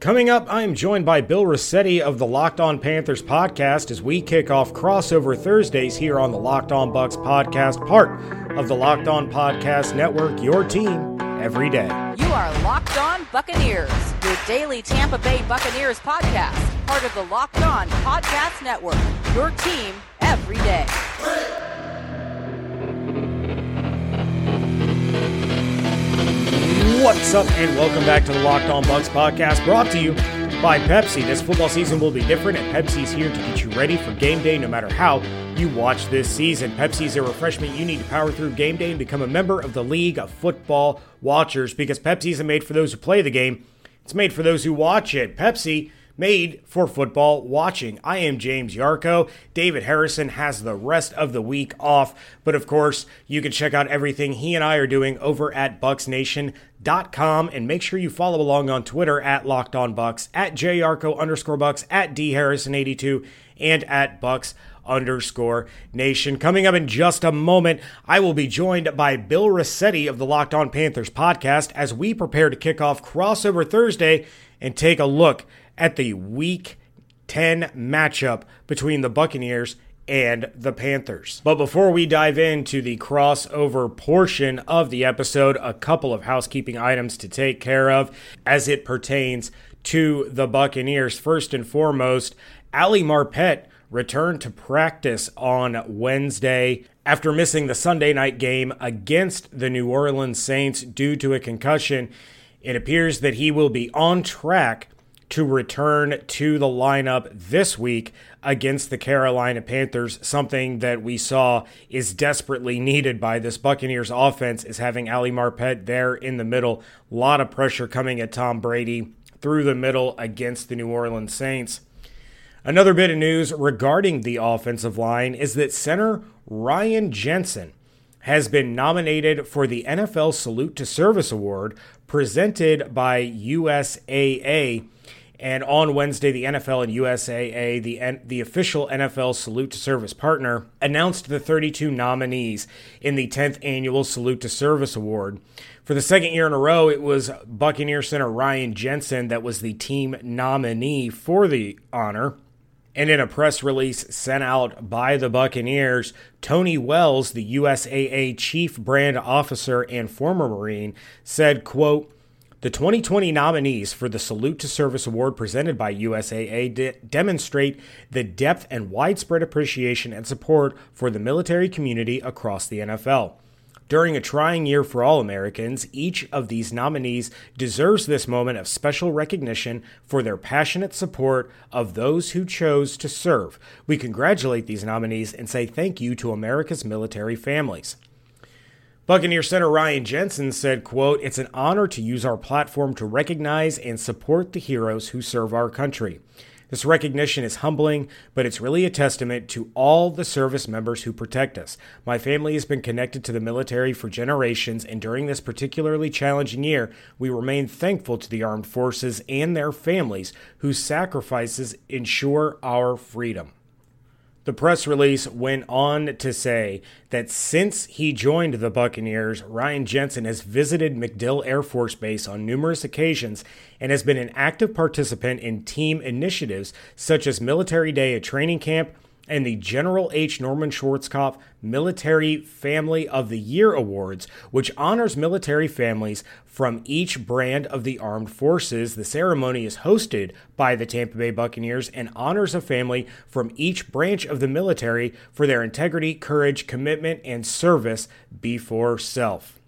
[0.00, 4.00] Coming up, I am joined by Bill Riccette of the Locked On Panthers podcast as
[4.00, 8.18] we kick off crossover Thursdays here on the Locked On Bucs podcast, part
[8.56, 11.84] of the Locked On Podcast Network, your team every day.
[12.16, 13.92] You are Locked On Buccaneers,
[14.24, 18.96] your daily Tampa Bay Buccaneers podcast, part of the Locked On Podcast Network,
[19.34, 20.86] your team every day.
[27.02, 30.12] What's up, and welcome back to the Locked On Bucs podcast, brought to you
[30.60, 31.22] by Pepsi.
[31.22, 34.42] This football season will be different, and Pepsi's here to get you ready for game
[34.42, 35.22] day no matter how
[35.56, 36.70] you watch this season.
[36.72, 39.72] Pepsi's a refreshment you need to power through game day and become a member of
[39.72, 43.64] the League of Football Watchers because Pepsi isn't made for those who play the game,
[44.04, 45.38] it's made for those who watch it.
[45.38, 47.98] Pepsi made for football watching.
[48.04, 49.28] I am James Yarcho.
[49.54, 53.72] David Harrison has the rest of the week off, but of course, you can check
[53.72, 58.40] out everything he and I are doing over at BucsNation.com and make sure you follow
[58.40, 63.26] along on Twitter at Locked On Bucs, at JYarcho underscore Bucs, at D Harrison82,
[63.58, 64.52] and at Bucs
[64.84, 66.38] underscore nation.
[66.38, 70.26] Coming up in just a moment, I will be joined by Bill Riccette of the
[70.26, 74.26] Locked On Panthers podcast as we prepare to kick off crossover Thursday
[74.60, 75.46] and take a look
[75.80, 76.78] at the week
[77.26, 79.74] 10 matchup between the Buccaneers
[80.06, 81.40] and the Panthers.
[81.44, 86.76] But before we dive into the crossover portion of the episode, a couple of housekeeping
[86.76, 89.50] items to take care of as it pertains
[89.84, 91.18] to the Buccaneers.
[91.18, 92.34] First and foremost,
[92.74, 99.70] Ali Marpet returned to practice on Wednesday after missing the Sunday night game against the
[99.70, 102.10] New Orleans Saints due to a concussion.
[102.60, 104.88] It appears that he will be on track
[105.30, 110.18] to return to the lineup this week against the Carolina Panthers.
[110.22, 115.86] Something that we saw is desperately needed by this Buccaneers offense is having Ali Marpet
[115.86, 116.82] there in the middle.
[117.10, 121.32] A lot of pressure coming at Tom Brady through the middle against the New Orleans
[121.32, 121.80] Saints.
[122.64, 127.72] Another bit of news regarding the offensive line is that center Ryan Jensen
[128.24, 134.84] has been nominated for the NFL Salute to Service Award presented by USAA
[135.40, 140.66] and on Wednesday, the NFL and USAA, the, the official NFL Salute to Service partner,
[140.82, 142.68] announced the 32 nominees
[143.00, 145.40] in the 10th annual Salute to Service Award.
[145.82, 149.62] For the second year in a row, it was Buccaneer center Ryan Jensen that was
[149.62, 152.34] the team nominee for the honor.
[152.94, 156.12] And in a press release sent out by the Buccaneers,
[156.42, 162.12] Tony Wells, the USAA chief brand officer and former Marine, said, quote,
[162.62, 168.22] the 2020 nominees for the Salute to Service Award presented by USAA de- demonstrate the
[168.22, 173.32] depth and widespread appreciation and support for the military community across the NFL.
[173.88, 178.68] During a trying year for all Americans, each of these nominees deserves this moment of
[178.68, 183.58] special recognition for their passionate support of those who chose to serve.
[183.86, 187.96] We congratulate these nominees and say thank you to America's military families.
[189.10, 193.76] Buccaneer center Ryan Jensen said, quote, It's an honor to use our platform to recognize
[193.76, 196.20] and support the heroes who serve our country.
[196.68, 201.12] This recognition is humbling, but it's really a testament to all the service members who
[201.12, 201.76] protect us.
[202.06, 206.62] My family has been connected to the military for generations, and during this particularly challenging
[206.62, 212.96] year, we remain thankful to the armed forces and their families whose sacrifices ensure our
[212.96, 213.50] freedom.
[214.50, 220.24] The press release went on to say that since he joined the Buccaneers, Ryan Jensen
[220.24, 223.44] has visited MacDill Air Force Base on numerous occasions
[223.78, 228.58] and has been an active participant in team initiatives such as Military Day at training
[228.58, 228.90] camp
[229.30, 230.40] and the General H.
[230.40, 237.66] Norman Schwarzkopf Military Family of the Year Awards, which honors military families from each brand
[237.68, 238.96] of the armed forces.
[238.96, 243.92] The ceremony is hosted by the Tampa Bay Buccaneers and honors a family from each
[243.92, 248.08] branch of the military for their integrity, courage, commitment, and service
[248.40, 249.60] before self.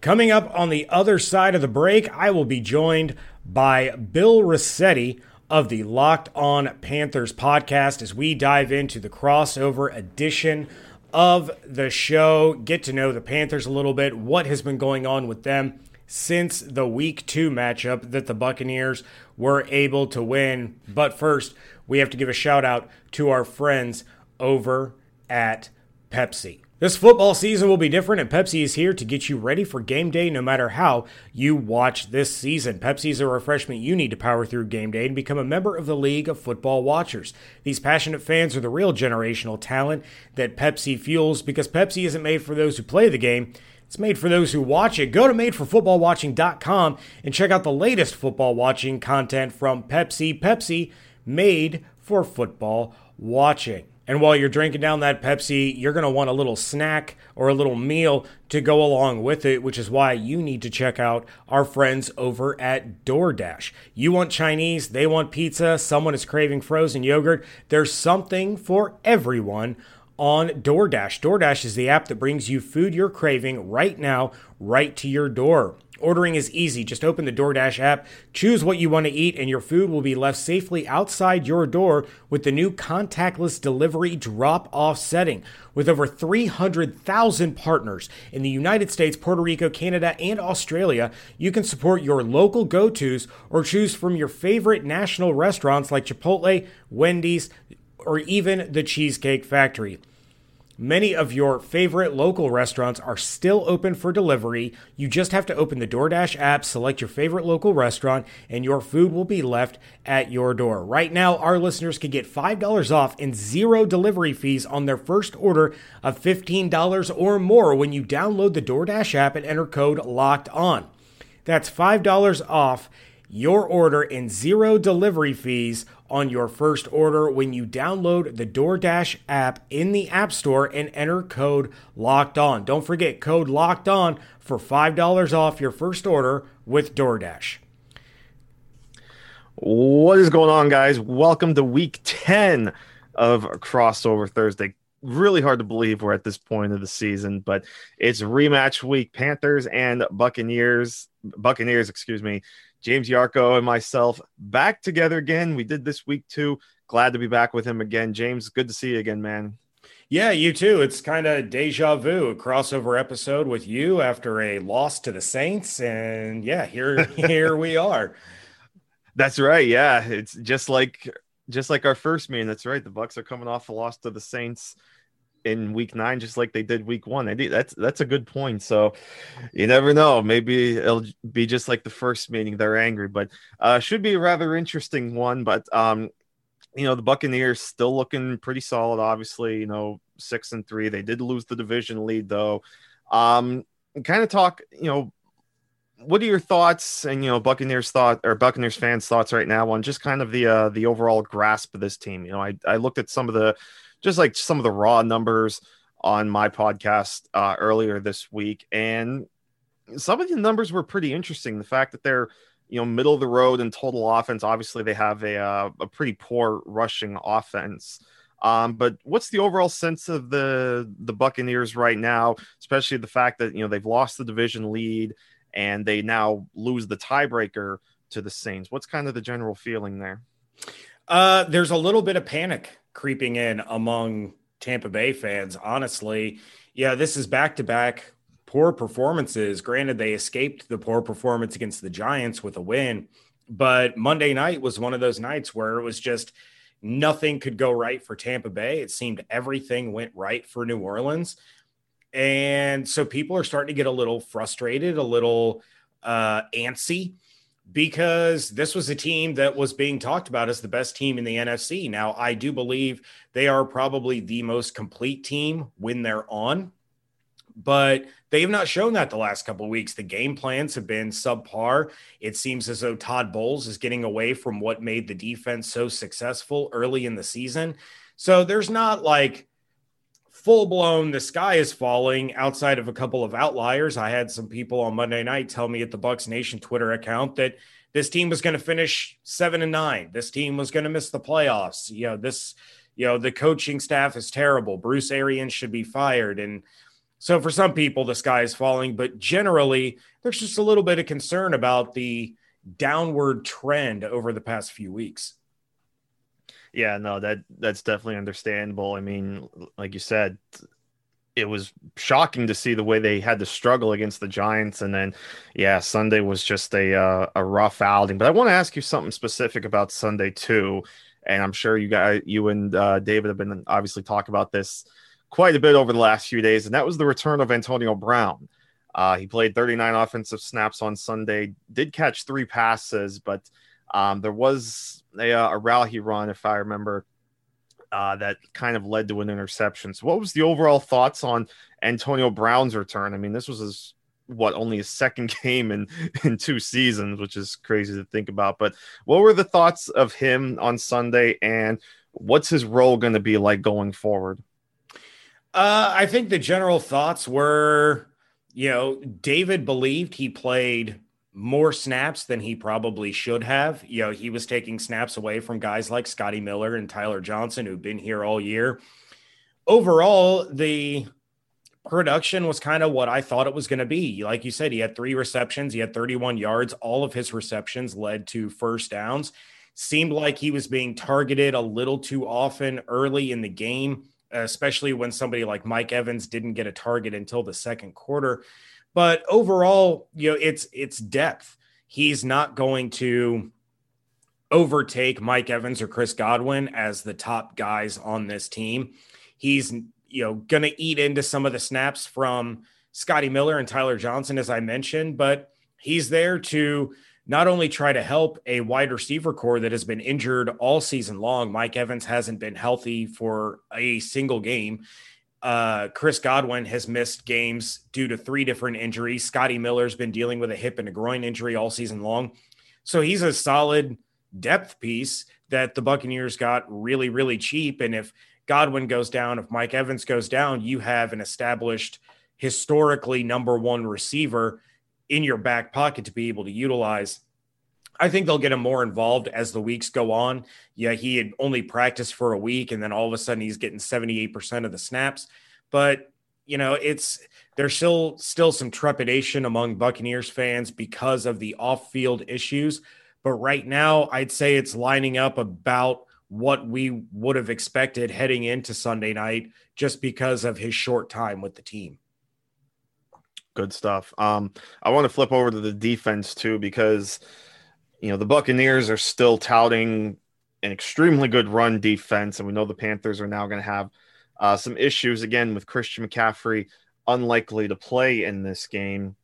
[0.00, 3.14] Coming up on the other side of the break, I will be joined
[3.44, 9.94] by Bill Riccette of the Locked On Panthers podcast as we dive into the crossover
[9.94, 10.68] edition
[11.12, 12.54] of the show.
[12.54, 15.80] Get to know the Panthers a little bit, what has been going on with them
[16.06, 19.02] since the week two matchup that the Buccaneers
[19.36, 20.80] were able to win.
[20.88, 21.54] But first,
[21.86, 24.04] we have to give a shout out to our friends
[24.40, 24.94] over
[25.28, 25.70] at
[26.10, 26.62] Pepsi.
[26.80, 29.80] This football season will be different, and Pepsi is here to get you ready for
[29.80, 32.78] game day no matter how you watch this season.
[32.78, 35.74] Pepsi is a refreshment you need to power through game day and become a member
[35.74, 37.34] of the League of Football Watchers.
[37.64, 40.04] These passionate fans are the real generational talent
[40.36, 43.54] that Pepsi fuels because Pepsi isn't made for those who play the game,
[43.88, 45.06] It's made for those who watch it.
[45.06, 50.38] Go to madeforfootballwatching.com and check out the latest football watching content from Pepsi.
[50.38, 50.92] Pepsi,
[51.26, 53.84] made for football watching.
[54.08, 57.48] And while you're drinking down that Pepsi, you're going to want a little snack or
[57.48, 60.98] a little meal to go along with it, which is why you need to check
[60.98, 63.70] out our friends over at DoorDash.
[63.94, 67.44] You want Chinese, they want pizza, someone is craving frozen yogurt.
[67.68, 69.76] There's something for everyone
[70.16, 71.20] on DoorDash.
[71.20, 75.28] DoorDash is the app that brings you food you're craving right now, right to your
[75.28, 75.76] door.
[76.00, 76.84] Ordering is easy.
[76.84, 80.00] Just open the DoorDash app, choose what you want to eat, and your food will
[80.00, 85.42] be left safely outside your door with the new contactless delivery drop off setting.
[85.74, 91.64] With over 300,000 partners in the United States, Puerto Rico, Canada, and Australia, you can
[91.64, 97.50] support your local go tos or choose from your favorite national restaurants like Chipotle, Wendy's,
[97.98, 99.98] or even the Cheesecake Factory.
[100.80, 104.72] Many of your favorite local restaurants are still open for delivery.
[104.94, 108.80] You just have to open the DoorDash app, select your favorite local restaurant, and your
[108.80, 109.76] food will be left
[110.06, 110.84] at your door.
[110.84, 115.34] Right now, our listeners can get $5 off and zero delivery fees on their first
[115.42, 120.48] order of $15 or more when you download the DoorDash app and enter code LOCKED
[120.50, 120.86] ON.
[121.44, 122.88] That's $5 off
[123.28, 129.16] your order and zero delivery fees on your first order when you download the DoorDash
[129.28, 132.64] app in the App Store and enter code LOCKED ON.
[132.64, 137.58] Don't forget code LOCKED ON for $5 off your first order with DoorDash.
[139.56, 141.00] What is going on, guys?
[141.00, 142.72] Welcome to week 10
[143.14, 144.74] of Crossover Thursday.
[145.02, 147.64] Really hard to believe we're at this point of the season, but
[147.98, 149.12] it's rematch week.
[149.12, 152.42] Panthers and Buccaneers, Buccaneers, excuse me,
[152.80, 155.54] James Yarcho and myself back together again.
[155.54, 156.58] We did this week two.
[156.86, 158.14] Glad to be back with him again.
[158.14, 159.58] James, good to see you again, man.
[160.10, 160.80] Yeah, you too.
[160.80, 165.20] It's kind of deja vu, a crossover episode with you after a loss to the
[165.20, 165.80] Saints.
[165.80, 168.14] And yeah, here here we are.
[169.16, 169.66] That's right.
[169.66, 170.02] Yeah.
[170.02, 171.14] It's just like
[171.50, 172.46] just like our first meeting.
[172.46, 172.82] That's right.
[172.82, 174.76] The Bucs are coming off a loss to the Saints
[175.52, 177.26] in week nine, just like they did week one.
[177.36, 178.62] That's that's a good point.
[178.62, 178.94] So
[179.52, 180.22] you never know.
[180.22, 182.56] Maybe it'll be just like the first meeting.
[182.56, 183.30] They're angry, but
[183.60, 185.44] uh, should be a rather interesting one.
[185.44, 186.10] But um,
[186.74, 189.00] you know, the Buccaneers still looking pretty solid.
[189.00, 190.88] Obviously, you know, six and three.
[190.88, 192.62] They did lose the division lead though.
[193.10, 193.64] Um,
[194.04, 194.60] kind of talk.
[194.72, 195.12] You know,
[196.00, 199.70] what are your thoughts and you know Buccaneers thought or Buccaneers fans thoughts right now
[199.70, 202.24] on just kind of the uh the overall grasp of this team?
[202.24, 203.56] You know, I I looked at some of the
[204.02, 205.60] just like some of the raw numbers
[206.00, 209.26] on my podcast uh, earlier this week, and
[209.96, 211.58] some of the numbers were pretty interesting.
[211.58, 212.28] The fact that they're
[212.68, 214.44] you know middle of the road in total offense.
[214.44, 218.00] Obviously, they have a uh, a pretty poor rushing offense.
[218.40, 223.38] Um, but what's the overall sense of the the Buccaneers right now, especially the fact
[223.38, 225.14] that you know they've lost the division lead
[225.54, 227.78] and they now lose the tiebreaker
[228.10, 228.70] to the Saints?
[228.70, 230.22] What's kind of the general feeling there?
[231.08, 235.54] Uh, there's a little bit of panic creeping in among Tampa Bay fans.
[235.54, 236.40] Honestly,
[236.74, 238.12] yeah, this is back to back
[238.44, 239.60] poor performances.
[239.60, 243.06] Granted, they escaped the poor performance against the Giants with a win,
[243.48, 246.32] but Monday night was one of those nights where it was just
[246.82, 248.80] nothing could go right for Tampa Bay.
[248.80, 251.36] It seemed everything went right for New Orleans.
[252.12, 255.62] And so people are starting to get a little frustrated, a little
[256.02, 257.12] uh, antsy
[257.72, 261.24] because this was a team that was being talked about as the best team in
[261.24, 261.90] the NFC.
[261.90, 266.72] Now, I do believe they are probably the most complete team when they're on,
[267.54, 269.94] but they have not shown that the last couple of weeks.
[269.94, 271.90] The game plans have been subpar.
[272.20, 275.88] It seems as though Todd Bowles is getting away from what made the defense so
[275.88, 277.76] successful early in the season.
[278.16, 279.46] So there's not like
[280.44, 283.96] full blown the sky is falling outside of a couple of outliers.
[283.96, 287.36] I had some people on monday night tell me at the bucs nation twitter account
[287.36, 287.56] that
[287.92, 290.10] this team was going to finish seven and nine.
[290.12, 291.90] This team was going to miss the playoffs.
[291.90, 292.54] You know this
[292.94, 294.76] you know the coaching staff is terrible.
[294.76, 296.38] Bruce arians should be fired.
[296.38, 296.62] And
[297.18, 301.00] so for some people the sky is falling but generally there's just a little bit
[301.00, 302.36] of concern about the
[302.76, 305.34] downward trend over the past few weeks
[306.78, 308.94] yeah, no, that that's definitely understandable.
[308.94, 310.38] I mean, like you said,
[311.34, 314.94] it was shocking to see the way they had to struggle against the Giants, and
[314.94, 315.12] then,
[315.56, 318.16] yeah, Sunday was just a uh, a rough outing.
[318.16, 320.84] But I want to ask you something specific about Sunday too,
[321.26, 324.84] and I'm sure you guys, you and uh, David have been obviously talk about this
[325.30, 327.96] quite a bit over the last few days, and that was the return of Antonio
[327.96, 328.48] Brown.
[328.94, 333.42] Uh, he played 39 offensive snaps on Sunday, did catch three passes, but
[333.92, 337.04] um, there was a, uh, a rally run, if I remember
[337.90, 339.94] uh, that kind of led to an interception.
[339.94, 341.48] So, what was the overall thoughts on
[341.82, 343.14] Antonio Brown's return?
[343.14, 343.94] I mean, this was his
[344.26, 345.86] what only his second game in
[346.24, 348.58] in two seasons, which is crazy to think about.
[348.58, 351.80] But what were the thoughts of him on Sunday, and
[352.12, 354.42] what's his role going to be like going forward?
[355.54, 358.06] Uh, I think the general thoughts were,
[358.52, 361.00] you know, David believed he played
[361.32, 363.84] more snaps than he probably should have.
[363.86, 367.66] You know, he was taking snaps away from guys like Scotty Miller and Tyler Johnson,
[367.66, 368.80] who've been here all year.
[369.66, 371.06] Overall, the
[371.88, 374.22] production was kind of what I thought it was going to be.
[374.24, 376.72] Like you said, he had three receptions, he had 31 yards.
[376.74, 379.32] All of his receptions led to first downs.
[379.74, 384.92] Seemed like he was being targeted a little too often early in the game, especially
[384.92, 388.42] when somebody like Mike Evans didn't get a target until the second quarter.
[388.98, 391.56] But overall, you know, it's it's depth.
[391.86, 393.52] He's not going to
[394.50, 398.94] overtake Mike Evans or Chris Godwin as the top guys on this team.
[399.36, 399.72] He's
[400.08, 403.96] you know, going to eat into some of the snaps from Scotty Miller and Tyler
[403.96, 406.92] Johnson, as I mentioned, but he's there to
[407.24, 411.20] not only try to help a wide receiver corps that has been injured all season
[411.20, 411.52] long.
[411.52, 414.80] Mike Evans hasn't been healthy for a single game.
[415.42, 419.24] Uh, Chris Godwin has missed games due to three different injuries.
[419.24, 422.32] Scotty Miller's been dealing with a hip and a groin injury all season long.
[422.84, 423.96] So he's a solid
[424.38, 427.80] depth piece that the Buccaneers got really, really cheap.
[427.80, 428.12] And if
[428.46, 432.00] Godwin goes down, if Mike Evans goes down, you have an established,
[432.36, 434.62] historically number one receiver
[435.08, 437.20] in your back pocket to be able to utilize.
[438.00, 440.44] I think they'll get him more involved as the weeks go on.
[440.76, 443.56] Yeah, he had only practiced for a week and then all of a sudden he's
[443.56, 445.26] getting 78% of the snaps.
[445.70, 446.12] But,
[446.46, 447.18] you know, it's
[447.56, 452.82] there's still still some trepidation among Buccaneers fans because of the off-field issues.
[453.24, 458.44] But right now, I'd say it's lining up about what we would have expected heading
[458.44, 461.98] into Sunday night just because of his short time with the team.
[463.54, 464.14] Good stuff.
[464.18, 464.52] Um,
[464.82, 467.18] I want to flip over to the defense too because
[468.00, 470.16] you know the Buccaneers are still touting
[470.62, 473.90] an extremely good run defense, and we know the Panthers are now going to have
[474.38, 476.66] uh, some issues again with Christian McCaffrey
[477.06, 479.16] unlikely to play in this game.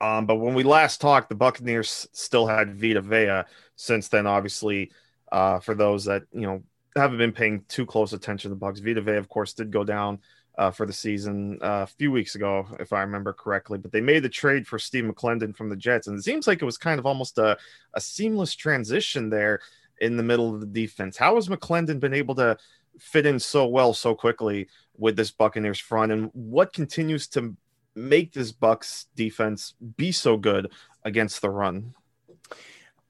[0.00, 3.42] Um, but when we last talked, the Buccaneers still had Vita Vea.
[3.76, 4.92] Since then, obviously,
[5.30, 6.62] uh, for those that you know
[6.96, 9.84] haven't been paying too close attention to the Bucs, Vita Vea, of course, did go
[9.84, 10.18] down
[10.60, 13.78] uh, for the season uh, a few weeks ago, if I remember correctly.
[13.78, 16.60] But they made the trade for Steve McClendon from the Jets, and it seems like
[16.60, 17.56] it was kind of almost a,
[17.94, 19.60] a seamless transition there
[20.02, 21.16] in the middle of the defense.
[21.16, 22.58] How has McClendon been able to
[22.98, 27.56] fit in so well so quickly with this Buccaneers front, and what continues to
[27.94, 30.70] make this Bucs defense be so good
[31.04, 31.94] against the run?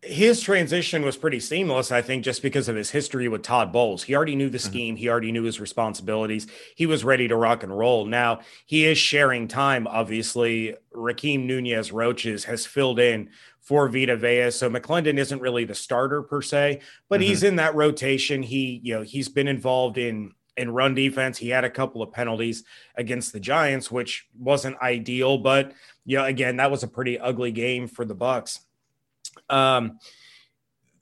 [0.02, 4.02] His transition was pretty seamless, I think, just because of his history with Todd Bowles.
[4.02, 4.66] He already knew the mm-hmm.
[4.66, 6.46] scheme, he already knew his responsibilities.
[6.74, 8.06] He was ready to rock and roll.
[8.06, 10.74] Now he is sharing time, obviously.
[10.94, 13.28] Rakeem Nunez Roches has filled in
[13.60, 14.50] for Vita Vea.
[14.50, 16.80] So McClendon isn't really the starter per se,
[17.10, 17.28] but mm-hmm.
[17.28, 18.42] he's in that rotation.
[18.42, 21.38] He, you know, he's been involved in in run defense.
[21.38, 22.64] He had a couple of penalties
[22.94, 25.72] against the Giants, which wasn't ideal, but
[26.04, 28.60] you know, again, that was a pretty ugly game for the Bucs
[29.50, 29.98] um,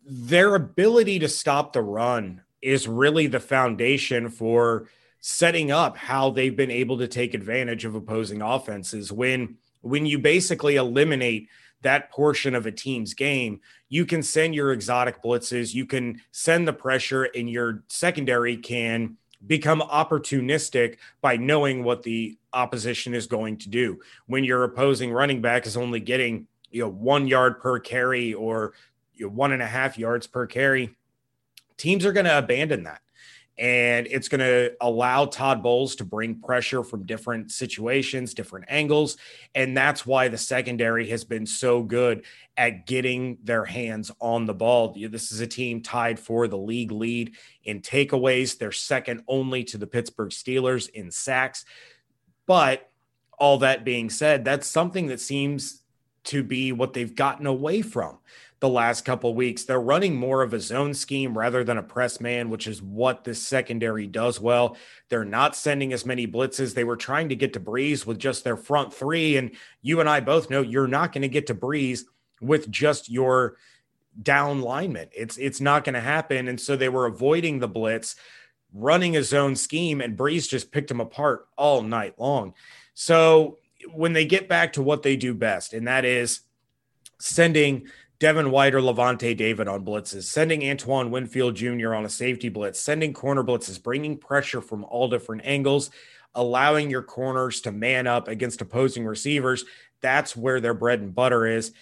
[0.05, 4.89] their ability to stop the run is really the foundation for
[5.21, 9.13] setting up how they've been able to take advantage of opposing offenses.
[9.13, 11.49] When when you basically eliminate
[11.83, 16.67] that portion of a team's game you can send your exotic blitzes you can send
[16.67, 23.57] the pressure and your secondary can become opportunistic by knowing what the opposition is going
[23.59, 24.01] to do.
[24.27, 28.75] When your opposing running back is only getting you know one yard per carry or
[29.15, 30.97] you know, one and a half yards per carry,
[31.77, 33.01] teams are going to abandon that.
[33.59, 39.17] And it's going to allow Todd Bowles to bring pressure from different situations, different angles.
[39.53, 42.25] And that's why the secondary has been so good
[42.57, 44.97] at getting their hands on the ball.
[44.97, 47.35] This is a team tied for the league lead
[47.65, 48.57] in takeaways.
[48.57, 51.65] They're second only to the Pittsburgh Steelers in sacks.
[52.47, 52.89] But
[53.41, 55.83] all that being said, that's something that seems
[56.29, 58.19] to be what they've gotten away from
[58.61, 59.65] the last couple weeks.
[59.65, 63.25] They're running more of a zone scheme rather than a press man, which is what
[63.25, 64.77] this secondary does well.
[65.09, 66.75] They're not sending as many blitzes.
[66.75, 69.37] They were trying to get to Brees with just their front three.
[69.37, 72.03] And you and I both know you're not going to get to Brees
[72.41, 73.57] with just your
[74.21, 75.09] down lineman.
[75.13, 76.49] It's it's not going to happen.
[76.49, 78.17] And so they were avoiding the blitz,
[78.75, 82.55] running a zone scheme, and Brees just picked them apart all night long.
[82.95, 83.59] So
[83.95, 86.41] when they get back to what they do best, and that is
[87.21, 91.95] sending Devin White or Lavonte David on blitzes, sending Antoine Winfield Jr.
[91.95, 95.91] on a safety blitz, sending corner blitzes, bringing pressure from all different angles,
[96.35, 99.65] allowing your corners to man up against opposing receivers.
[100.01, 101.73] That's where their bread and butter is.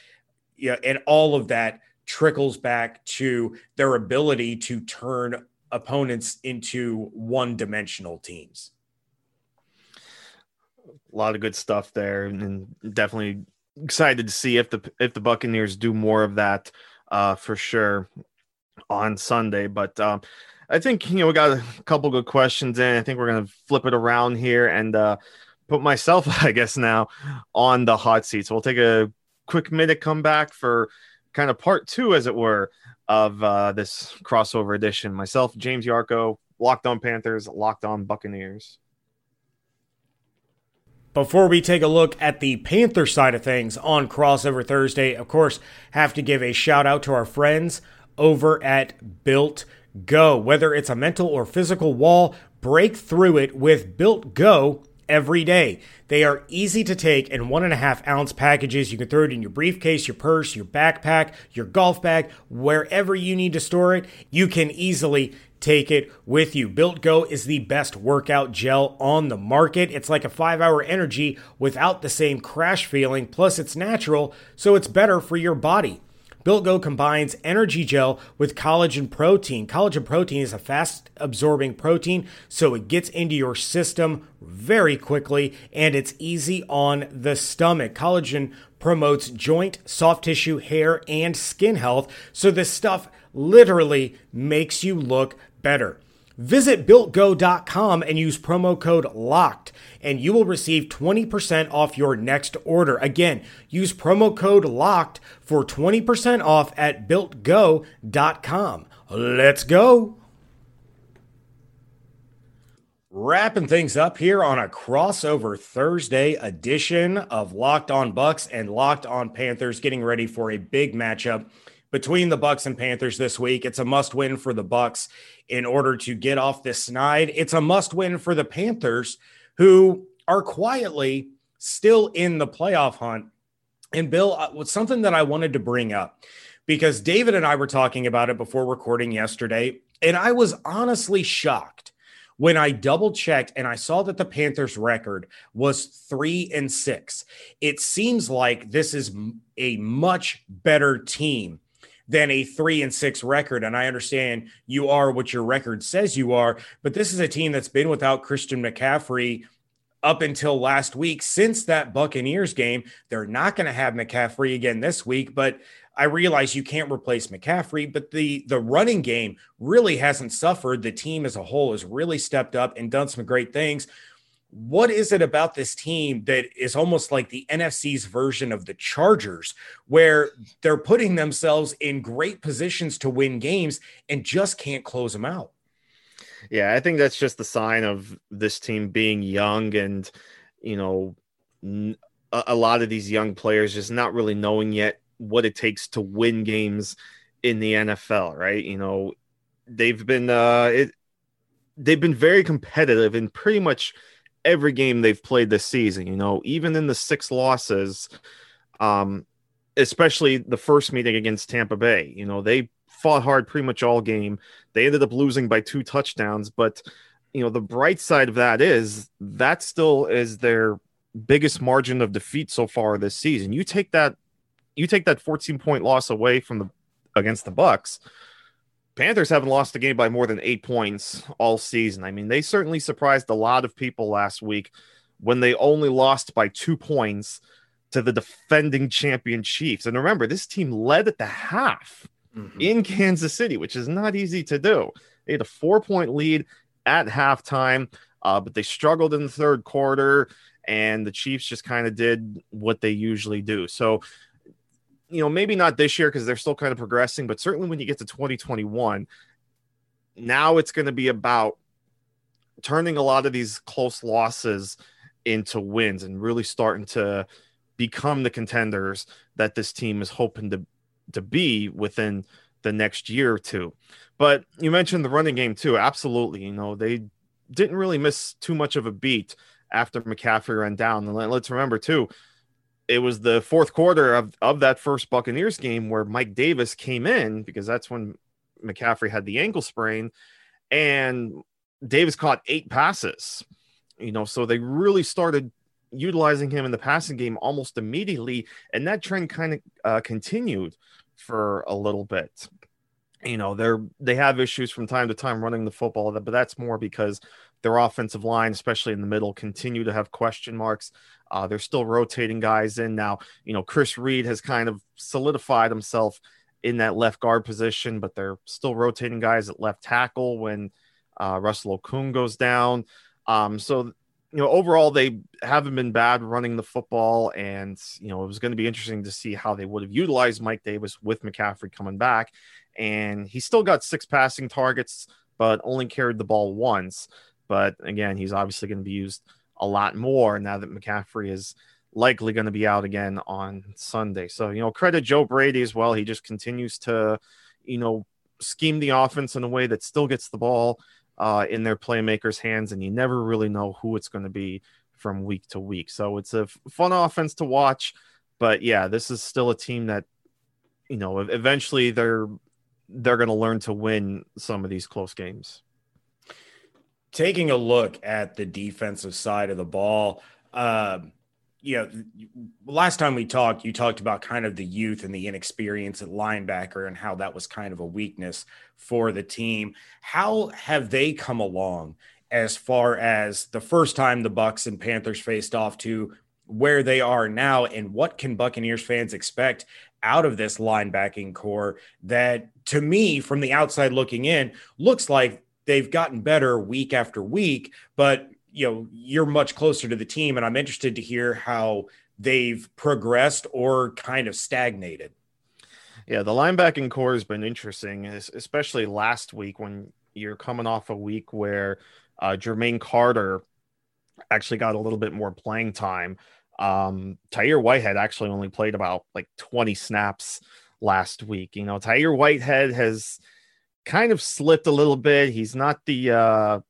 [0.56, 7.56] Yeah, and all of that trickles back to their ability to turn opponents into one
[7.56, 8.72] dimensional teams.
[11.16, 13.46] A lot of good stuff there, and definitely
[13.82, 16.70] excited to see if the if the Buccaneers do more of that
[17.10, 18.10] uh, for sure
[18.90, 19.66] on Sunday.
[19.66, 20.20] But um,
[20.68, 22.96] I think you know we got a couple good questions in.
[22.96, 25.16] I think we're gonna flip it around here and uh,
[25.68, 27.08] put myself, I guess, now
[27.54, 28.46] on the hot seat.
[28.46, 29.10] So we'll take a
[29.46, 30.90] quick minute, come back for
[31.32, 32.70] kind of part two, as it were,
[33.08, 35.14] of uh, this crossover edition.
[35.14, 38.78] Myself, James Yarcho, Locked On Panthers, Locked On Buccaneers.
[41.16, 45.28] Before we take a look at the Panther side of things on Crossover Thursday, of
[45.28, 45.60] course,
[45.92, 47.80] have to give a shout out to our friends
[48.18, 49.64] over at Built
[50.04, 50.36] Go.
[50.36, 55.80] Whether it's a mental or physical wall, break through it with Built Go every day.
[56.08, 58.92] They are easy to take in one and a half ounce packages.
[58.92, 63.14] You can throw it in your briefcase, your purse, your backpack, your golf bag, wherever
[63.14, 64.04] you need to store it.
[64.30, 66.68] You can easily take it with you.
[66.68, 69.90] Built Go is the best workout gel on the market.
[69.90, 74.74] It's like a five hour energy without the same crash feeling, plus, it's natural, so
[74.74, 76.00] it's better for your body.
[76.46, 79.66] Built Go combines energy gel with collagen protein.
[79.66, 85.54] Collagen protein is a fast absorbing protein, so it gets into your system very quickly
[85.72, 87.94] and it's easy on the stomach.
[87.94, 94.94] Collagen promotes joint, soft tissue, hair, and skin health, so this stuff literally makes you
[94.94, 96.00] look better.
[96.38, 102.58] Visit builtgo.com and use promo code LOCKED, and you will receive 20% off your next
[102.64, 102.96] order.
[102.98, 108.86] Again, use promo code LOCKED for 20% off at builtgo.com.
[109.08, 110.18] Let's go.
[113.10, 119.06] Wrapping things up here on a crossover Thursday edition of Locked On Bucs and Locked
[119.06, 121.46] On Panthers, getting ready for a big matchup
[121.90, 123.64] between the Bucs and Panthers this week.
[123.64, 125.08] It's a must-win for the Bucs
[125.48, 127.30] in order to get off this snide.
[127.34, 129.18] It's a must-win for the Panthers
[129.56, 133.26] who are quietly still in the playoff hunt.
[133.92, 136.24] And Bill, uh, something that I wanted to bring up
[136.66, 141.22] because David and I were talking about it before recording yesterday, and I was honestly
[141.22, 141.92] shocked
[142.36, 147.24] when I double checked and I saw that the Panthers record was three and six.
[147.60, 149.12] It seems like this is
[149.56, 151.60] a much better team
[152.08, 153.64] than a three and six record.
[153.64, 157.28] And I understand you are what your record says you are, but this is a
[157.28, 159.44] team that's been without Christian McCaffrey
[160.02, 161.22] up until last week.
[161.22, 165.60] Since that Buccaneers game, they're not going to have McCaffrey again this week, but
[165.96, 170.82] I realize you can't replace McCaffrey, but the the running game really hasn't suffered.
[170.82, 173.86] The team as a whole has really stepped up and done some great things
[174.50, 178.74] what is it about this team that is almost like the NFC's version of the
[178.74, 179.54] Chargers,
[179.86, 180.30] where
[180.62, 185.50] they're putting themselves in great positions to win games and just can't close them out?
[186.50, 190.10] Yeah, I think that's just the sign of this team being young and,
[190.62, 191.16] you know,
[192.32, 195.88] a, a lot of these young players just not really knowing yet what it takes
[195.88, 196.96] to win games
[197.42, 198.62] in the NFL, right?
[198.62, 199.12] You know,
[199.66, 200.92] they've been uh it
[201.76, 203.94] they've been very competitive and pretty much
[204.46, 206.06] every game they've played this season.
[206.06, 208.08] You know, even in the six losses,
[208.80, 209.26] um,
[209.76, 214.00] especially the first meeting against Tampa Bay, you know, they fought hard pretty much all
[214.00, 214.38] game.
[214.72, 216.80] They ended up losing by two touchdowns, but
[217.34, 220.78] you know, the bright side of that is that still is their
[221.26, 223.52] biggest margin of defeat so far this season.
[223.52, 224.16] You take that
[224.74, 226.70] you take that 14 point loss away from the
[227.14, 227.98] against the Bucs,
[228.96, 232.02] Panthers haven't lost a game by more than eight points all season.
[232.02, 234.70] I mean, they certainly surprised a lot of people last week
[235.20, 237.40] when they only lost by two points
[237.90, 239.86] to the defending champion Chiefs.
[239.86, 242.60] And remember, this team led at the half mm-hmm.
[242.60, 244.90] in Kansas City, which is not easy to do.
[245.26, 246.46] They had a four point lead
[246.86, 250.28] at halftime, uh, but they struggled in the third quarter,
[250.64, 253.68] and the Chiefs just kind of did what they usually do.
[253.68, 254.00] So,
[255.08, 257.78] you know, maybe not this year because they're still kind of progressing, but certainly when
[257.78, 259.06] you get to 2021,
[260.16, 261.58] now it's going to be about
[262.62, 264.76] turning a lot of these close losses
[265.24, 267.26] into wins and really starting to
[267.76, 270.66] become the contenders that this team is hoping to
[271.12, 272.24] to be within
[272.62, 273.72] the next year or two.
[274.18, 275.78] But you mentioned the running game too.
[275.78, 276.44] Absolutely.
[276.44, 277.02] You know, they
[277.50, 279.36] didn't really miss too much of a beat
[279.70, 281.06] after McCaffrey ran down.
[281.06, 282.08] And let's remember too,
[282.88, 287.06] it was the fourth quarter of, of that first Buccaneers game where Mike Davis came
[287.06, 288.14] in because that's when
[288.64, 290.10] McCaffrey had the ankle sprain,
[290.70, 291.32] and
[291.86, 293.44] Davis caught eight passes.
[293.98, 295.50] You know, so they really started
[295.90, 300.76] utilizing him in the passing game almost immediately, and that trend kind of uh, continued
[301.16, 302.48] for a little bit.
[303.24, 306.58] You know, they're they have issues from time to time running the football, but that's
[306.58, 307.20] more because
[307.62, 310.92] their offensive line, especially in the middle, continue to have question marks.
[311.30, 313.18] Uh, they're still rotating guys in now.
[313.44, 316.20] You know, Chris Reed has kind of solidified himself
[316.62, 320.70] in that left guard position, but they're still rotating guys at left tackle when
[321.20, 322.84] uh, Russell Okung goes down.
[323.26, 323.92] Um, so,
[324.32, 327.32] you know, overall, they haven't been bad running the football.
[327.34, 329.92] And, you know, it was going to be interesting to see how they would have
[329.92, 332.32] utilized Mike Davis with McCaffrey coming back.
[332.76, 335.06] And he still got six passing targets,
[335.38, 337.08] but only carried the ball once.
[337.48, 339.22] But again, he's obviously going to be used
[339.58, 341.54] a lot more now that McCaffrey is
[341.94, 344.28] likely going to be out again on Sunday.
[344.28, 345.94] So, you know, credit Joe Brady as well.
[345.94, 347.18] He just continues to,
[347.64, 348.06] you know,
[348.40, 350.78] scheme the offense in a way that still gets the ball
[351.16, 354.60] uh, in their playmakers' hands, and you never really know who it's going to be
[354.96, 355.90] from week to week.
[355.90, 357.94] So it's a fun offense to watch.
[358.38, 360.04] But yeah, this is still a team that,
[360.90, 362.26] you know, eventually they're
[362.88, 365.62] they're going to learn to win some of these close games
[367.16, 371.12] taking a look at the defensive side of the ball, um,
[371.62, 371.90] you know,
[372.66, 376.08] last time we talked, you talked about kind of the youth and the inexperience at
[376.08, 378.44] linebacker and how that was kind of a weakness
[378.76, 379.74] for the team.
[380.02, 381.96] How have they come along
[382.30, 387.00] as far as the first time the Bucs and Panthers faced off to where they
[387.00, 389.64] are now, and what can Buccaneers fans expect
[390.02, 395.42] out of this linebacking corps that, to me, from the outside looking in, looks like
[395.66, 400.36] they've gotten better week after week, but you know, you're much closer to the team
[400.36, 401.86] and I'm interested to hear how
[402.18, 405.12] they've progressed or kind of stagnated.
[406.06, 410.96] Yeah, the linebacking corps has been interesting, especially last week when you're coming off a
[410.96, 411.78] week where
[412.18, 413.42] uh, Jermaine Carter
[414.30, 416.16] actually got a little bit more playing time.
[416.58, 420.40] Um, Tahir Whitehead actually only played about like 20 snaps
[420.80, 421.56] last week.
[421.56, 423.18] You know, Tahir Whitehead has
[423.86, 425.30] kind of slipped a little bit.
[425.30, 426.60] He's not the uh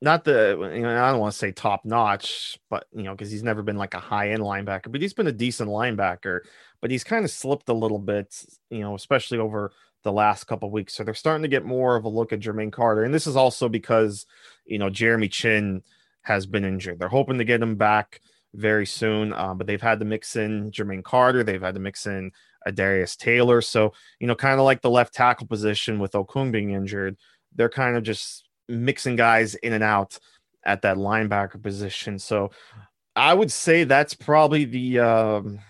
[0.00, 3.30] not the you know, I don't want to say top notch, but you know, because
[3.30, 6.40] he's never been like a high end linebacker, but he's been a decent linebacker,
[6.80, 10.70] but he's kind of slipped a little bit, you know, especially over the last couple
[10.70, 10.94] weeks.
[10.94, 13.04] So they're starting to get more of a look at Jermaine Carter.
[13.04, 14.26] And this is also because,
[14.64, 15.82] you know, Jeremy Chinn
[16.22, 16.98] has been injured.
[16.98, 18.20] They're hoping to get him back
[18.54, 21.44] very soon, um, but they've had to mix in Jermaine Carter.
[21.44, 22.32] They've had to mix in
[22.74, 23.60] Darius Taylor.
[23.60, 27.16] So, you know, kind of like the left tackle position with Okung being injured,
[27.54, 30.18] they're kind of just mixing guys in and out
[30.64, 32.18] at that linebacker position.
[32.18, 32.50] So
[33.16, 35.60] I would say that's probably the um,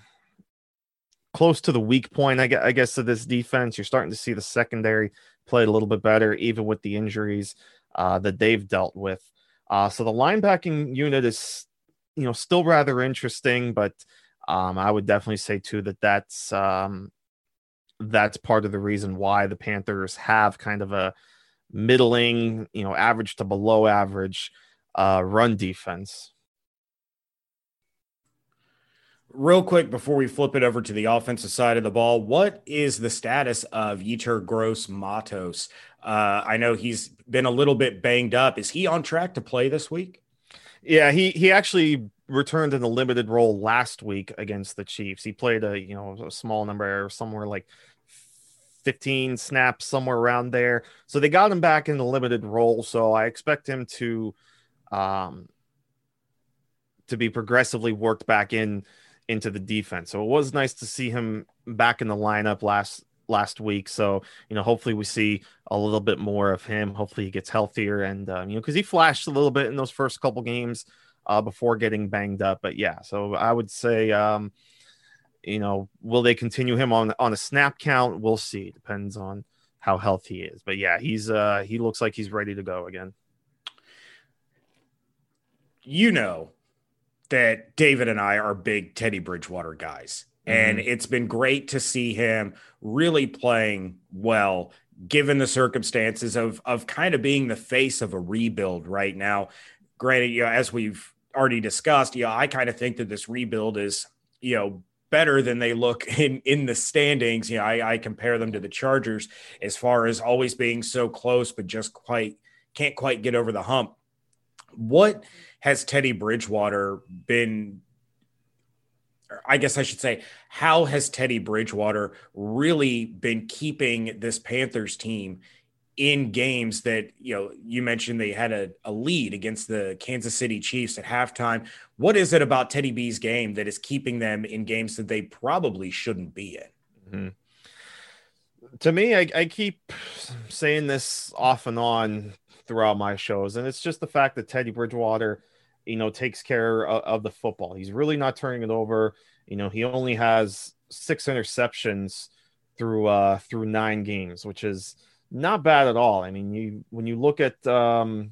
[1.33, 3.79] close to the weak point, I guess, of this defense.
[3.79, 5.13] You're starting to see the secondary
[5.47, 7.55] play a little bit better, even with the injuries
[7.95, 9.23] uh, that they've dealt with.
[9.71, 11.67] Uh, so the linebacking unit is,
[12.17, 13.93] you know, still rather interesting, but
[14.49, 17.11] um, I would definitely say too that that's um,
[17.99, 21.15] that's part of the reason why the Panthers have kind of a
[21.71, 24.51] middling, you know, average to below average
[24.95, 26.33] uh, run defense.
[29.33, 32.63] Real quick before we flip it over to the offensive side of the ball, what
[32.67, 35.69] is the status of Yetur Gross Matos?
[36.03, 38.59] Uh, I know he's been a little bit banged up.
[38.59, 40.23] Is he on track to play this week?
[40.83, 45.25] Yeah, he he actually returned in a limited role last week against the Chiefs.
[45.25, 47.67] He played a you know a small number, somewhere like
[48.85, 50.85] 15 snaps, somewhere around there.
[51.07, 52.83] So they got him back in the limited role.
[52.83, 54.35] So I expect him to
[54.93, 55.49] um
[57.09, 58.85] to be progressively worked back in
[59.29, 60.11] into the defense.
[60.11, 63.89] So it was nice to see him back in the lineup last last week.
[63.89, 66.95] So, you know, hopefully we see a little bit more of him.
[66.95, 69.77] Hopefully he gets healthier and, um, you know, because he flashed a little bit in
[69.77, 70.85] those first couple games
[71.27, 72.61] uh, before getting banged up.
[72.63, 74.53] But yeah, so I would say, um,
[75.43, 78.21] you know, will they continue him on on a snap count?
[78.21, 78.71] We'll see.
[78.71, 79.45] Depends on
[79.79, 80.63] how healthy he is.
[80.63, 83.15] But yeah, he's uh he looks like he's ready to go again.
[85.83, 86.53] You know
[87.31, 90.27] that David and I are big Teddy Bridgewater guys.
[90.47, 90.89] And mm-hmm.
[90.89, 94.73] it's been great to see him really playing well
[95.07, 99.49] given the circumstances of of kind of being the face of a rebuild right now.
[100.01, 103.29] Granted, you know, as we've already discussed, you know, I kind of think that this
[103.29, 104.07] rebuild is,
[104.41, 107.51] you know, better than they look in in the standings.
[107.51, 109.29] You know, I, I compare them to the Chargers
[109.61, 112.39] as far as always being so close, but just quite
[112.75, 113.95] can't quite get over the hump.
[114.73, 115.23] What
[115.61, 117.83] has Teddy Bridgewater been
[119.47, 125.41] I guess I should say, how has Teddy Bridgewater really been keeping this Panthers team
[126.01, 130.35] in games that, you know, you mentioned they had a, a lead against the Kansas
[130.35, 131.67] City Chiefs at halftime.
[131.97, 135.23] What is it about Teddy B's game that is keeping them in games that they
[135.23, 137.19] probably shouldn't be in?
[137.19, 137.29] Mm-hmm
[138.79, 139.93] to me, I, I, keep
[140.49, 142.35] saying this off and on
[142.69, 145.43] throughout my shows, and it's just the fact that Teddy Bridgewater
[145.87, 147.75] you know, takes care of, of the football.
[147.75, 149.15] He's really not turning it over.
[149.47, 152.29] You know, he only has six interceptions
[152.79, 154.97] through uh through nine games, which is
[155.31, 156.23] not bad at all.
[156.23, 158.31] I mean, you when you look at um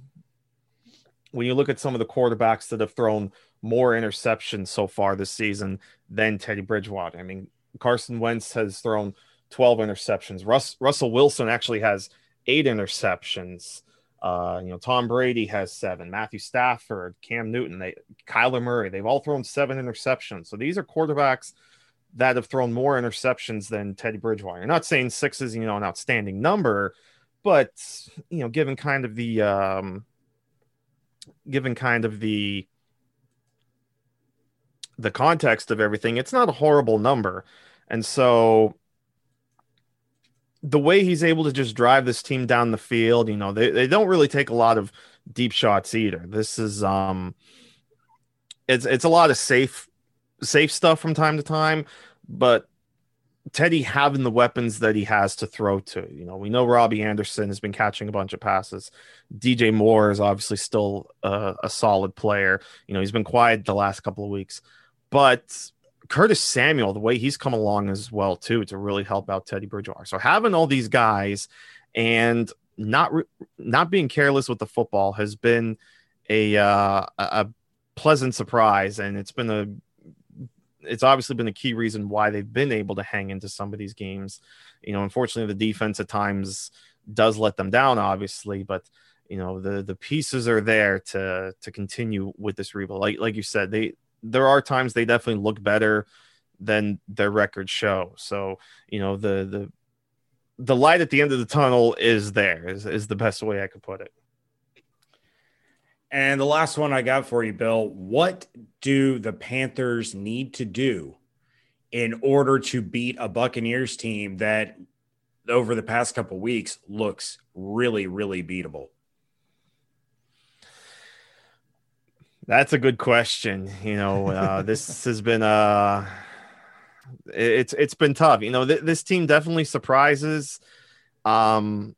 [1.31, 3.33] when you look at some of the quarterbacks that have thrown
[3.63, 7.19] more interceptions so far this season than Teddy Bridgewater.
[7.19, 9.15] I mean, Carson Wentz has thrown
[9.51, 10.47] 12 interceptions.
[10.47, 12.11] Russ, Russell Wilson actually has
[12.47, 13.83] eight interceptions.
[14.23, 17.95] Uh, you know, Tom Brady has seven, Matthew Stafford, Cam Newton, they
[18.27, 20.49] Kyler Murray, they've all thrown seven interceptions.
[20.49, 21.53] So these are quarterbacks
[22.15, 24.67] that have thrown more interceptions than Teddy Bridgewater.
[24.67, 26.95] Not saying six is, you know, an outstanding number,
[27.43, 27.71] but
[28.31, 30.05] you know, given kind of the um
[31.49, 32.67] given kind of the
[34.99, 37.45] the context of everything, it's not a horrible number.
[37.89, 38.75] And so
[40.63, 43.71] the way he's able to just drive this team down the field, you know, they,
[43.71, 44.91] they don't really take a lot of
[45.33, 46.25] deep shots either.
[46.27, 47.35] This is um
[48.67, 49.88] it's it's a lot of safe
[50.43, 51.85] safe stuff from time to time,
[52.29, 52.69] but
[53.53, 57.03] Teddy having the weapons that he has to throw to, you know, we know Robbie
[57.03, 58.91] Anderson has been catching a bunch of passes.
[59.37, 62.61] DJ Moore is obviously still a, a solid player.
[62.87, 64.61] You know, he's been quiet the last couple of weeks,
[65.11, 65.71] but
[66.09, 69.67] Curtis Samuel, the way he's come along as well too, to really help out Teddy
[69.67, 70.05] Bridgewater.
[70.05, 71.49] So having all these guys
[71.95, 73.25] and not re-
[73.59, 75.77] not being careless with the football has been
[76.31, 77.49] a uh, a
[77.95, 79.67] pleasant surprise, and it's been a
[80.83, 83.79] it's obviously been a key reason why they've been able to hang into some of
[83.79, 84.41] these games.
[84.83, 86.71] You know, unfortunately, the defense at times
[87.13, 88.89] does let them down, obviously, but
[89.29, 93.01] you know the the pieces are there to to continue with this rebuild.
[93.01, 96.07] Like like you said, they there are times they definitely look better
[96.61, 98.15] than their records show.
[98.17, 99.73] So, you know, the the
[100.59, 103.63] the light at the end of the tunnel is there is, is the best way
[103.63, 104.13] I could put it.
[106.11, 108.47] And the last one I got for you, Bill, what
[108.81, 111.17] do the Panthers need to do
[111.93, 114.79] in order to beat a Buccaneers team that
[115.49, 118.89] over the past couple weeks looks really, really beatable?
[122.47, 123.71] That's a good question.
[123.85, 126.09] You know, uh, this has been uh
[127.27, 128.43] it's it's been tough.
[128.43, 130.59] You know, th- this team definitely surprises.
[131.27, 131.95] Um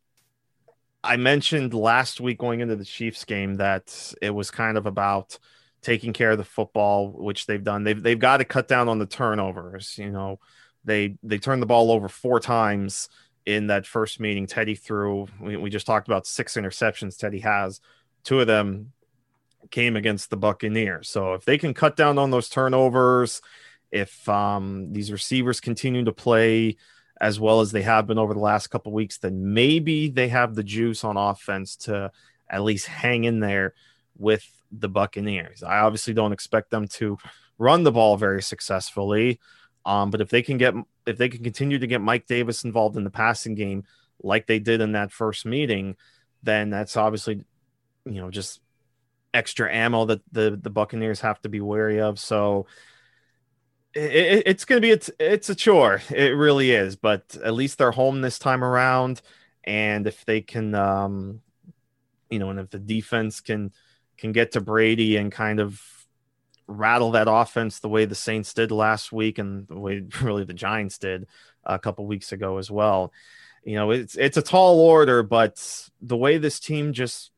[1.03, 5.39] I mentioned last week going into the Chiefs game that it was kind of about
[5.83, 7.85] taking care of the football, which they've done.
[7.85, 9.97] They've they've got to cut down on the turnovers.
[9.99, 10.41] You know,
[10.85, 13.09] they they turned the ball over four times
[13.47, 14.47] in that first meeting.
[14.47, 15.27] Teddy threw.
[15.41, 17.17] We, we just talked about six interceptions.
[17.17, 17.81] Teddy has
[18.25, 18.93] two of them
[19.71, 21.09] came against the Buccaneers.
[21.09, 23.41] So if they can cut down on those turnovers,
[23.91, 26.77] if um, these receivers continue to play
[27.21, 30.55] as well as they have been over the last couple weeks, then maybe they have
[30.55, 32.11] the juice on offense to
[32.49, 33.75] at least hang in there
[34.19, 35.63] with the Buccaneers.
[35.63, 37.19] I obviously don't expect them to
[37.59, 39.39] run the ball very successfully.
[39.85, 40.75] Um, but if they can get
[41.07, 43.85] if they can continue to get Mike Davis involved in the passing game
[44.23, 45.97] like they did in that first meeting,
[46.43, 47.45] then that's obviously
[48.05, 48.61] you know just
[49.33, 52.19] extra ammo that the the Buccaneers have to be wary of.
[52.19, 52.67] So
[53.95, 56.03] it, it's going to be it's it's a chore.
[56.11, 56.97] It really is.
[56.97, 59.21] But at least they're home this time around,
[59.65, 61.41] and if they can, um,
[62.29, 63.73] you know, and if the defense can
[64.17, 65.83] can get to Brady and kind of
[66.67, 70.55] rattle that offense the way the Saints did last week and the way really the
[70.55, 71.27] Giants did
[71.65, 73.13] a couple weeks ago as well.
[73.65, 77.31] You know, it's it's a tall order, but the way this team just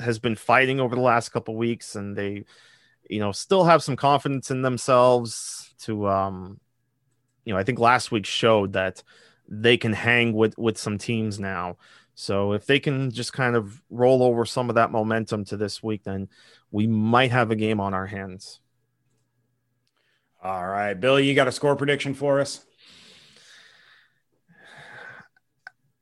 [0.00, 2.44] has been fighting over the last couple weeks, and they,
[3.10, 5.74] you know, still have some confidence in themselves.
[5.80, 6.60] To, um,
[7.44, 9.02] you know, I think last week showed that
[9.48, 11.76] they can hang with with some teams now.
[12.14, 15.82] So if they can just kind of roll over some of that momentum to this
[15.82, 16.28] week, then
[16.70, 18.60] we might have a game on our hands.
[20.42, 22.64] All right, Billy, you got a score prediction for us?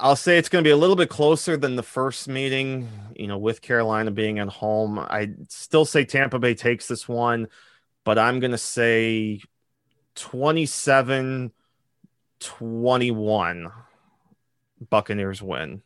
[0.00, 3.26] I'll say it's going to be a little bit closer than the first meeting, you
[3.26, 4.98] know, with Carolina being at home.
[4.98, 7.48] I still say Tampa Bay takes this one,
[8.04, 9.40] but I'm going to say
[10.14, 11.52] 27
[12.40, 13.72] 21
[14.88, 15.82] Buccaneers win.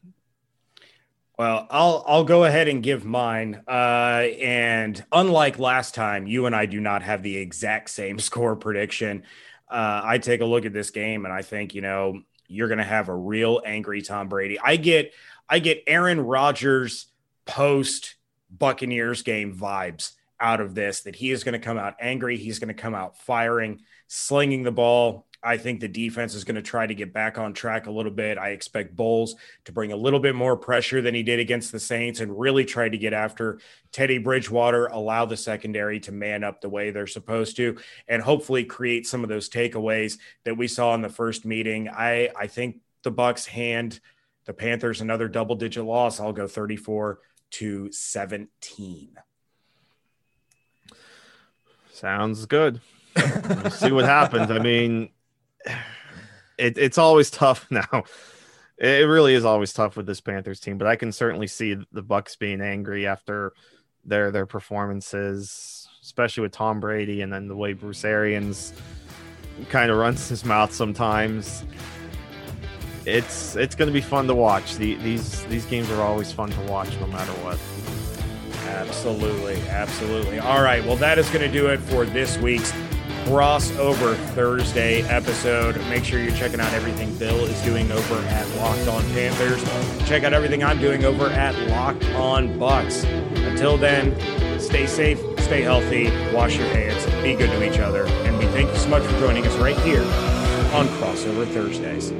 [1.38, 3.62] Well, I'll I'll go ahead and give mine.
[3.66, 8.54] Uh, and unlike last time, you and I do not have the exact same score
[8.56, 9.22] prediction.
[9.70, 12.20] Uh, I take a look at this game and I think you know
[12.52, 14.58] you're going to have a real angry Tom Brady.
[14.58, 15.12] I get
[15.48, 17.06] I get Aaron Rodgers
[17.46, 18.16] post
[18.50, 21.00] Buccaneers game vibes out of this.
[21.02, 22.36] That he is going to come out angry.
[22.36, 26.56] He's going to come out firing, slinging the ball I think the defense is going
[26.56, 28.38] to try to get back on track a little bit.
[28.38, 31.80] I expect Bowles to bring a little bit more pressure than he did against the
[31.80, 33.58] Saints and really try to get after
[33.90, 37.76] Teddy Bridgewater, allow the secondary to man up the way they're supposed to,
[38.08, 41.88] and hopefully create some of those takeaways that we saw in the first meeting.
[41.88, 44.00] I, I think the Bucs hand
[44.44, 46.20] the Panthers another double digit loss.
[46.20, 47.20] I'll go 34
[47.52, 49.18] to 17.
[51.92, 52.80] Sounds good.
[53.70, 54.50] see what happens.
[54.50, 55.10] I mean,
[56.58, 58.04] it, it's always tough now.
[58.78, 62.02] It really is always tough with this Panthers team, but I can certainly see the
[62.02, 63.52] Bucs being angry after
[64.04, 68.72] their their performances, especially with Tom Brady and then the way Bruce Arians
[69.68, 71.64] kind of runs his mouth sometimes.
[73.04, 74.76] It's it's going to be fun to watch.
[74.76, 77.58] The, these these games are always fun to watch, no matter what.
[78.68, 80.38] Absolutely, absolutely.
[80.38, 82.72] All right, well, that is going to do it for this week's
[83.24, 85.76] crossover Thursday episode.
[85.88, 89.62] Make sure you're checking out everything Bill is doing over at Locked On Panthers.
[90.08, 93.04] Check out everything I'm doing over at Locked On Bucs.
[93.48, 94.18] Until then,
[94.60, 98.68] stay safe, stay healthy, wash your hands, be good to each other, and we thank
[98.70, 100.02] you so much for joining us right here
[100.74, 102.10] on Crossover Thursdays.